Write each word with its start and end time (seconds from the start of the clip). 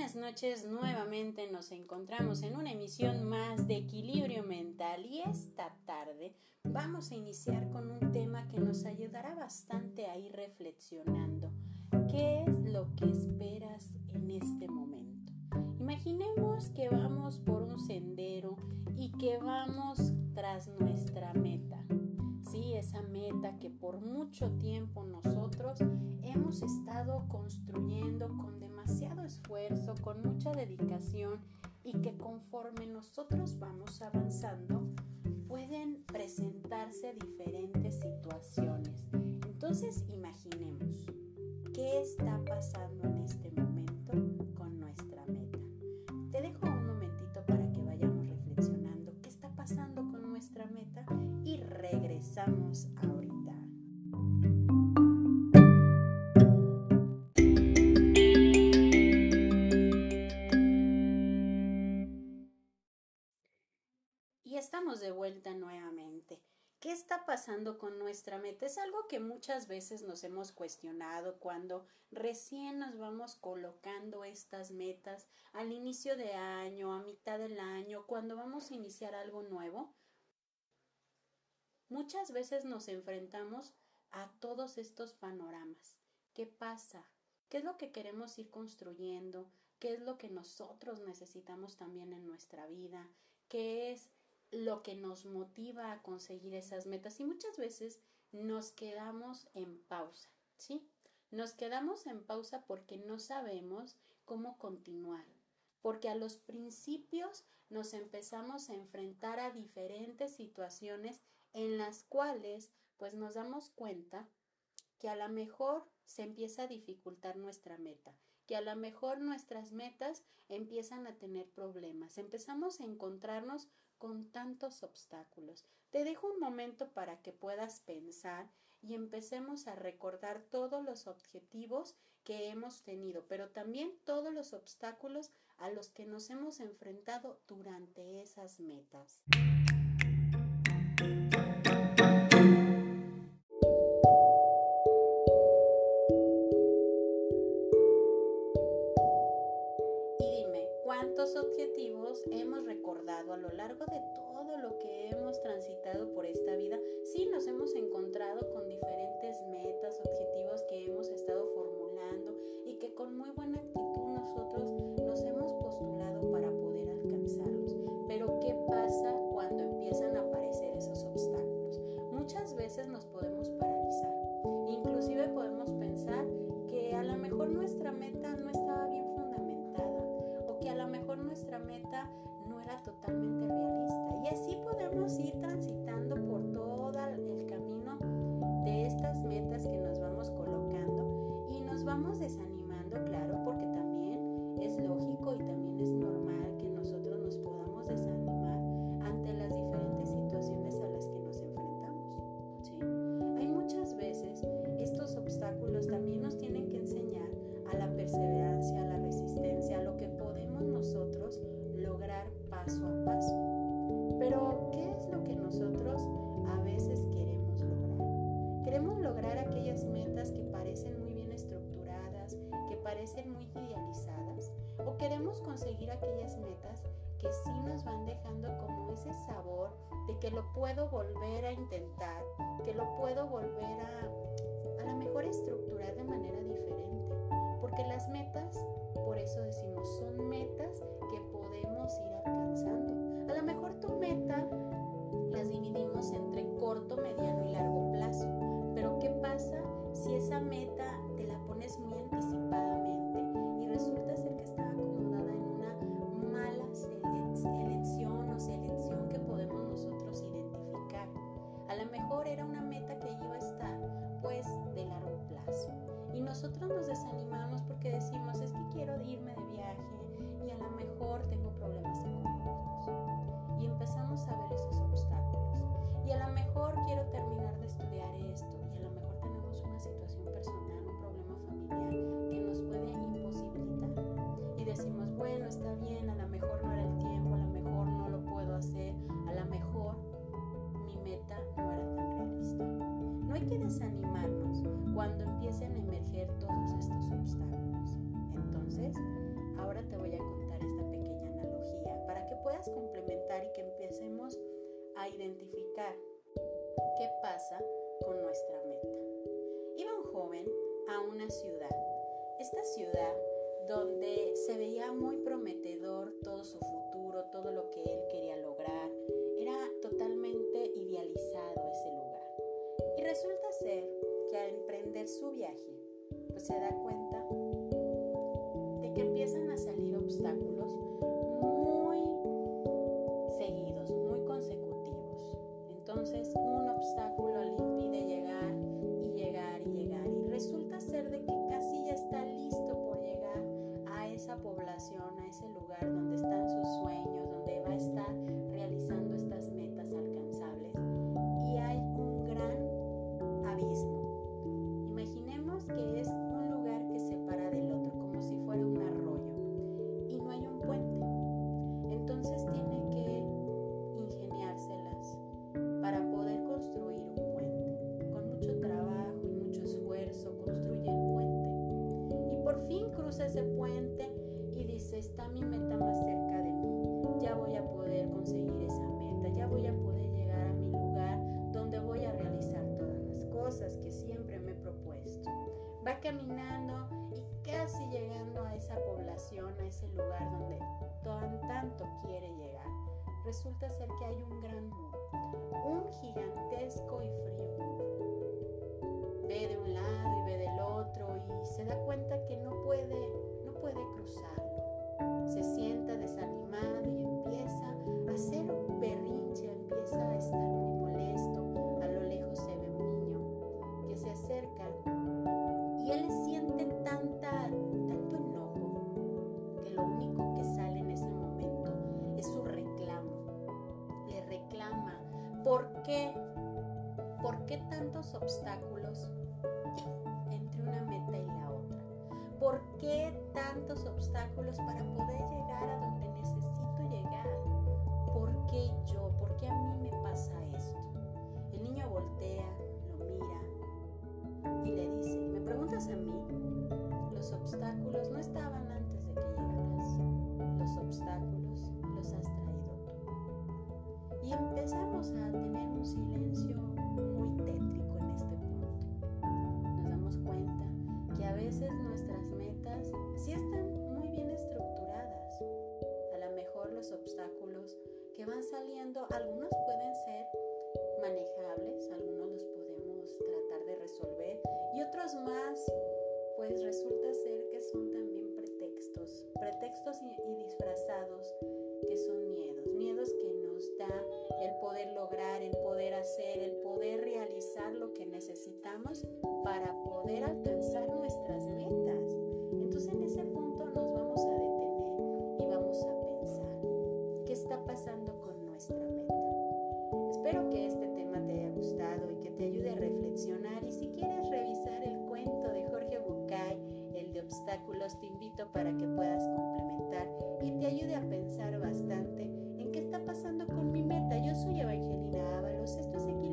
noches. 0.00 0.66
Nuevamente 0.66 1.50
nos 1.50 1.70
encontramos 1.70 2.42
en 2.42 2.56
una 2.56 2.72
emisión 2.72 3.24
más 3.24 3.68
de 3.68 3.76
equilibrio 3.76 4.42
mental 4.42 5.04
y 5.04 5.20
esta 5.20 5.76
tarde 5.84 6.34
vamos 6.64 7.10
a 7.10 7.14
iniciar 7.14 7.68
con 7.70 7.90
un 7.90 8.10
tema 8.10 8.48
que 8.48 8.58
nos 8.58 8.86
ayudará 8.86 9.34
bastante 9.34 10.06
a 10.06 10.16
ir 10.16 10.32
reflexionando. 10.32 11.52
¿Qué 12.10 12.42
es 12.42 12.58
lo 12.72 12.94
que 12.96 13.10
esperas 13.10 13.31
que 23.62 23.70
por 23.70 24.00
mucho 24.00 24.50
tiempo 24.58 25.04
nosotros 25.04 25.78
hemos 26.24 26.62
estado 26.62 27.28
construyendo 27.28 28.26
con 28.36 28.58
demasiado 28.58 29.22
esfuerzo, 29.22 29.94
con 30.02 30.20
mucha 30.20 30.50
dedicación 30.50 31.38
y 31.84 31.92
que 32.00 32.16
conforme 32.16 32.88
nosotros 32.88 33.56
vamos 33.60 34.02
avanzando 34.02 34.82
pueden 35.46 36.02
presentarse 36.06 37.14
diferentes 37.14 38.00
situaciones. 38.00 39.06
Entonces 39.46 40.06
imaginemos 40.08 41.06
qué 41.72 42.00
está 42.00 42.40
pasando 42.44 43.06
en 43.06 43.20
este 43.20 43.52
momento 43.52 44.02
con 44.56 44.80
nuestra 44.80 45.24
meta. 45.26 45.58
Te 46.32 46.42
dejo 46.42 46.66
un 46.66 46.86
momentito 46.88 47.46
para 47.46 47.70
que 47.70 47.80
vayamos 47.80 48.26
reflexionando 48.26 49.12
qué 49.22 49.28
está 49.28 49.50
pasando 49.50 50.02
con 50.10 50.20
nuestra 50.30 50.66
meta 50.66 51.06
y 51.44 51.58
regresamos 51.58 52.88
ahorita. 64.56 64.60
estamos 64.60 65.00
de 65.00 65.10
vuelta 65.10 65.54
nuevamente. 65.54 66.42
¿Qué 66.80 66.90
está 66.90 67.24
pasando 67.24 67.78
con 67.78 67.98
nuestra 67.98 68.38
meta? 68.38 68.66
Es 68.66 68.76
algo 68.76 69.06
que 69.06 69.20
muchas 69.20 69.68
veces 69.68 70.02
nos 70.02 70.24
hemos 70.24 70.50
cuestionado 70.50 71.38
cuando 71.38 71.86
recién 72.10 72.80
nos 72.80 72.98
vamos 72.98 73.36
colocando 73.36 74.24
estas 74.24 74.72
metas 74.72 75.28
al 75.52 75.70
inicio 75.70 76.16
de 76.16 76.34
año, 76.34 76.92
a 76.92 77.02
mitad 77.02 77.38
del 77.38 77.60
año, 77.60 78.04
cuando 78.06 78.36
vamos 78.36 78.70
a 78.70 78.74
iniciar 78.74 79.14
algo 79.14 79.42
nuevo. 79.42 79.94
Muchas 81.88 82.32
veces 82.32 82.64
nos 82.64 82.88
enfrentamos 82.88 83.74
a 84.10 84.32
todos 84.40 84.76
estos 84.78 85.12
panoramas. 85.12 85.96
¿Qué 86.32 86.46
pasa? 86.46 87.06
¿Qué 87.48 87.58
es 87.58 87.64
lo 87.64 87.76
que 87.76 87.92
queremos 87.92 88.38
ir 88.38 88.50
construyendo? 88.50 89.52
¿Qué 89.78 89.92
es 89.92 90.00
lo 90.00 90.18
que 90.18 90.30
nosotros 90.30 91.00
necesitamos 91.00 91.76
también 91.76 92.12
en 92.12 92.26
nuestra 92.26 92.66
vida? 92.66 93.08
¿Qué 93.48 93.92
es 93.92 94.10
lo 94.52 94.82
que 94.82 94.94
nos 94.94 95.24
motiva 95.24 95.92
a 95.92 96.02
conseguir 96.02 96.54
esas 96.54 96.86
metas 96.86 97.18
y 97.18 97.24
muchas 97.24 97.56
veces 97.56 97.98
nos 98.32 98.70
quedamos 98.70 99.48
en 99.54 99.82
pausa, 99.82 100.28
¿sí? 100.58 100.86
Nos 101.30 101.54
quedamos 101.54 102.06
en 102.06 102.22
pausa 102.22 102.64
porque 102.66 102.98
no 102.98 103.18
sabemos 103.18 103.96
cómo 104.26 104.58
continuar, 104.58 105.24
porque 105.80 106.10
a 106.10 106.14
los 106.14 106.36
principios 106.36 107.44
nos 107.70 107.94
empezamos 107.94 108.68
a 108.68 108.74
enfrentar 108.74 109.40
a 109.40 109.50
diferentes 109.50 110.36
situaciones 110.36 111.20
en 111.54 111.78
las 111.78 112.04
cuales 112.04 112.70
pues 112.98 113.14
nos 113.14 113.34
damos 113.34 113.70
cuenta 113.70 114.28
que 114.98 115.08
a 115.08 115.16
lo 115.16 115.28
mejor 115.30 115.86
se 116.04 116.22
empieza 116.22 116.64
a 116.64 116.68
dificultar 116.68 117.36
nuestra 117.36 117.78
meta, 117.78 118.14
que 118.46 118.56
a 118.56 118.60
lo 118.60 118.76
mejor 118.76 119.20
nuestras 119.20 119.72
metas 119.72 120.22
empiezan 120.48 121.06
a 121.06 121.16
tener 121.16 121.48
problemas, 121.50 122.18
empezamos 122.18 122.80
a 122.80 122.84
encontrarnos 122.84 123.68
con 124.02 124.32
tantos 124.32 124.82
obstáculos. 124.82 125.64
Te 125.90 126.02
dejo 126.02 126.26
un 126.26 126.40
momento 126.40 126.90
para 126.92 127.22
que 127.22 127.30
puedas 127.30 127.78
pensar 127.82 128.50
y 128.80 128.94
empecemos 128.94 129.68
a 129.68 129.76
recordar 129.76 130.42
todos 130.50 130.84
los 130.84 131.06
objetivos 131.06 131.94
que 132.24 132.48
hemos 132.48 132.82
tenido, 132.82 133.24
pero 133.28 133.50
también 133.50 133.92
todos 134.04 134.34
los 134.34 134.54
obstáculos 134.54 135.30
a 135.56 135.70
los 135.70 135.88
que 135.88 136.04
nos 136.04 136.30
hemos 136.30 136.58
enfrentado 136.58 137.40
durante 137.46 138.20
esas 138.20 138.58
metas. 138.58 139.20
Cuántos 150.92 151.36
objetivos 151.36 152.22
hemos 152.30 152.66
recordado 152.66 153.32
a 153.32 153.38
lo 153.38 153.48
largo 153.48 153.86
de 153.86 153.98
todo 154.14 154.58
lo 154.58 154.78
que 154.78 155.08
hemos 155.08 155.40
transitado 155.40 156.12
por 156.12 156.26
esta 156.26 156.54
vida. 156.54 156.78
Sí, 157.04 157.30
nos 157.32 157.46
hemos 157.46 157.74
encontrado 157.74 158.52
con 158.52 158.68
diferentes 158.68 159.38
metas, 159.48 159.98
objetivos 160.04 160.62
que 160.64 160.84
hemos 160.84 161.08
estado 161.08 161.48
formulando 161.54 162.36
y 162.66 162.74
que 162.74 162.92
con 162.92 163.16
muy 163.16 163.30
buena 163.30 163.56
actitud 163.56 163.81
podemos 184.92 185.18
ir 185.20 185.41
aquellas 219.26 219.84
metas 219.84 220.30
que 220.30 220.42
parecen 220.44 221.00
muy 221.00 221.12
bien 221.12 221.32
estructuradas, 221.32 222.36
que 222.68 222.76
parecen 222.76 223.32
muy 223.32 223.44
idealizadas, 223.54 224.52
o 224.78 224.96
queremos 224.96 225.40
conseguir 225.40 225.90
aquellas 225.90 226.36
metas 226.38 226.84
que 227.18 227.30
sí 227.44 227.60
nos 227.64 227.84
van 227.84 228.04
dejando 228.04 228.48
como 228.58 228.92
ese 228.92 229.12
sabor 229.26 229.70
de 230.08 230.18
que 230.18 230.30
lo 230.30 230.52
puedo 230.52 230.88
volver 230.88 231.46
a 231.46 231.52
intentar, 231.52 232.22
que 232.64 232.74
lo 232.74 232.96
puedo 232.96 233.26
volver 233.28 233.80
a 233.80 234.02
a 234.80 234.84
lo 234.84 234.96
mejor 234.96 235.24
estructurar 235.24 235.94
de 235.94 236.04
manera 236.04 236.41
identificar 305.14 305.94
qué 306.34 307.08
pasa 307.22 307.58
con 308.04 308.20
nuestra 308.20 308.62
meta. 308.64 308.88
Iba 309.76 309.94
un 309.94 310.04
joven 310.04 310.46
a 310.88 311.00
una 311.00 311.28
ciudad. 311.30 311.76
Esta 312.38 312.62
ciudad 312.64 313.16
donde 313.68 314.34
se 314.46 314.56
veía 314.56 314.92
muy 314.92 315.18
prometedor 315.18 316.12
todo 316.22 316.44
su 316.44 316.58
futuro, 316.58 317.24
todo 317.32 317.52
lo 317.52 317.70
que 317.70 317.82
él 317.82 318.06
quería 318.10 318.36
lograr. 318.36 318.90
Era 319.38 319.56
totalmente 319.80 320.66
idealizado 320.74 321.70
ese 321.70 321.90
lugar. 321.90 322.12
Y 322.98 323.02
resulta 323.02 323.52
ser 323.52 323.88
que 324.28 324.36
al 324.36 324.50
emprender 324.50 325.08
su 325.08 325.30
viaje, 325.30 325.78
pues 326.30 326.46
se 326.46 326.54
da 326.54 326.70
cuenta 326.82 327.26
y 374.54 374.64
dice, 374.64 374.98
está 374.98 375.28
mi 375.28 375.40
meta 375.40 375.76
más 375.76 375.98
cerca 376.00 376.38
de 376.38 376.52
mí. 376.52 377.18
Ya 377.20 377.34
voy 377.34 377.56
a 377.56 377.64
poder 377.64 378.08
conseguir 378.10 378.62
esa 378.62 378.86
meta. 378.88 379.28
Ya 379.36 379.46
voy 379.46 379.66
a 379.66 379.72
poder 379.72 380.10
llegar 380.12 380.48
a 380.48 380.52
mi 380.52 380.70
lugar 380.70 381.18
donde 381.52 381.80
voy 381.80 382.04
a 382.04 382.12
realizar 382.12 382.64
todas 382.78 383.00
las 383.02 383.24
cosas 383.26 383.76
que 383.78 383.90
siempre 383.90 384.38
me 384.40 384.52
he 384.52 384.54
propuesto. 384.54 385.28
Va 385.86 385.98
caminando 386.00 386.86
y 387.14 387.50
casi 387.50 387.84
llegando 387.86 388.44
a 388.44 388.54
esa 388.54 388.76
población, 388.84 389.54
a 389.60 389.66
ese 389.66 389.88
lugar 389.88 390.30
donde 390.30 390.58
tan, 391.02 391.40
tanto 391.48 391.84
quiere 392.04 392.28
llegar. 392.36 392.66
Resulta 393.24 393.70
ser 393.70 393.88
que 393.98 394.04
hay 394.04 394.22
un 394.22 394.40
gran 394.40 394.68
muro, 394.68 394.98
un 395.64 395.88
gigantesco 396.00 397.02
y 397.02 397.10
frío. 397.24 397.42
Ve 399.28 399.48
de 399.48 399.58
un 399.58 399.74
lado 399.74 400.18
y 400.18 400.24
ve 400.30 400.38
del 400.38 400.60
otro 400.60 401.22
y 401.42 401.46
se 401.46 401.64
da 401.64 401.76
cuenta 401.84 402.24
que 402.26 402.36
no 402.38 402.50
puede, 402.64 402.96
puede 403.62 403.86
cruzarlo. 403.94 405.28
Se 405.30 405.42
sienta 405.42 405.94
desanimado 405.94 406.82
y 406.84 407.04
empieza 407.04 407.66
a 408.08 408.12
hacer 408.12 408.50
un 408.50 408.80
berrinche, 408.80 409.50
empieza 409.50 410.02
a 410.02 410.16
estar 410.16 410.40
muy 410.40 410.90
molesto. 410.90 411.40
A 411.80 411.86
lo 411.86 412.02
lejos 412.02 412.38
se 412.38 412.56
ve 412.56 412.70
un 412.70 412.98
niño 412.98 413.88
que 413.88 413.96
se 413.96 414.10
acerca 414.10 414.64
y 415.78 415.90
él 415.92 416.10
siente 416.24 416.64
tanta, 416.84 417.30
tanto 417.88 418.16
enojo 418.16 419.60
que 419.62 419.70
lo 419.70 419.84
único 419.84 420.34
que 420.34 420.44
sale 420.44 420.80
en 420.80 420.90
ese 420.90 421.08
momento 421.08 421.72
es 422.16 422.26
su 422.26 422.42
reclamo. 422.44 423.12
Le 424.08 424.22
reclama, 424.26 424.98
¿por 425.44 425.68
qué? 425.84 426.12
¿Por 427.22 427.44
qué 427.46 427.58
tantos 427.70 428.12
obstáculos 428.14 429.08
entre 430.28 430.62
una 430.62 430.82
meta 430.82 431.16
y 431.16 431.26
la? 431.26 431.41
¿Por 432.42 432.60
qué 432.80 433.16
tantos 433.32 433.86
obstáculos 433.86 434.58
para 434.58 434.84
poder 434.96 435.22
llegar 435.30 435.62
a 435.62 435.78
donde 435.78 436.08
necesito 436.08 436.90
llegar? 436.90 437.28
¿Por 438.12 438.34
qué 438.46 438.68
yo? 438.92 439.12
¿Por 439.20 439.36
qué 439.36 439.46
a 439.46 439.54
mí 439.54 439.88
me 439.88 439.90
pasa 440.02 440.32
esto? 440.52 440.80
El 441.52 441.62
niño 441.62 441.88
voltea, 441.88 442.44
a 461.32 461.34
veces 461.34 461.72
nuestras 461.72 462.22
metas 462.32 462.92
sí 463.16 463.32
están 463.32 463.94
muy 463.94 464.08
bien 464.10 464.28
estructuradas. 464.28 465.40
A 466.12 466.18
lo 466.18 466.36
mejor 466.36 466.70
los 466.72 466.92
obstáculos 466.92 467.78
que 468.14 468.26
van 468.26 468.42
saliendo, 468.42 469.06
algunos 469.10 469.48
pueden 469.64 469.94
ser 470.04 470.26
manejables, 471.00 471.90
algunos 471.90 472.32
los 472.32 472.44
podemos 472.44 473.16
tratar 473.16 473.64
de 473.64 473.76
resolver 473.76 474.40
y 474.74 474.82
otros 474.82 475.14
más, 475.14 475.72
pues 476.36 476.62
resulta 476.62 477.14
ser 477.14 477.48
que 477.48 477.62
son 477.62 477.90
también 477.90 478.34
pretextos, 478.36 479.24
pretextos 479.40 480.02
y, 480.02 480.32
y 480.32 480.34
disfrazados 480.44 481.34
que 481.88 481.96
son 481.96 482.34
miedos, 482.34 482.66
miedos 482.74 483.08
que 483.22 483.32
nos 483.62 483.78
da 483.78 484.04
el 484.40 484.54
poder 484.60 484.92
lograr, 484.92 485.40
el 485.40 485.56
poder 485.58 485.94
hacer, 485.94 486.38
el 486.38 486.52
poder 486.62 487.00
realizar 487.00 487.72
lo 487.74 487.92
que 487.92 488.06
necesitamos 488.06 489.06
para 489.44 489.72
poder 489.84 490.24
alcanzar 490.24 490.88
nuestras 490.88 491.46
metas. 491.48 492.16
Entonces 492.52 492.92
en 492.92 493.02
ese 493.02 493.22
punto 493.24 493.64
nos 493.66 493.92
vamos 493.92 494.24
a 494.24 494.34
detener 494.34 495.40
y 495.40 495.46
vamos 495.46 495.84
a 495.84 496.00
pensar 496.00 497.24
qué 497.24 497.32
está 497.32 497.64
pasando 497.64 498.20
con 498.20 498.46
nuestra 498.46 498.78
meta. 498.78 499.14
Espero 500.10 500.48
que 500.50 500.66
este 500.66 500.88
tema 500.88 501.24
te 501.24 501.32
haya 501.32 501.50
gustado 501.50 502.10
y 502.10 502.16
que 502.16 502.30
te 502.30 502.44
ayude 502.44 502.70
a 502.70 502.76
reflexionar 502.76 503.62
y 503.64 503.72
si 503.72 503.88
quieres 503.90 504.28
revisar 504.28 504.82
el 504.82 504.98
cuento 505.06 505.48
de 505.50 505.66
Jorge 505.66 505.98
Bucay, 506.00 506.58
el 506.94 507.12
de 507.12 507.20
obstáculos, 507.20 507.98
te 508.00 508.06
invito 508.06 508.50
para 508.52 508.76
que 508.76 508.86
puedas 508.86 509.22
complementar 509.28 510.08
y 510.42 510.50
te 510.58 510.66
ayude 510.66 510.96
a 510.96 511.08
pensar 511.08 511.60
bastante 511.60 512.41
qué 512.72 512.78
está 512.78 513.04
pasando 513.04 513.46
con 513.46 513.70
mi 513.70 513.82
meta. 513.82 514.16
Yo 514.16 514.34
soy 514.34 514.60
Evangelina 514.60 515.38
Ábalos, 515.38 515.76
esto 515.76 515.98
es 515.98 516.04
Equilibrio 516.04 516.31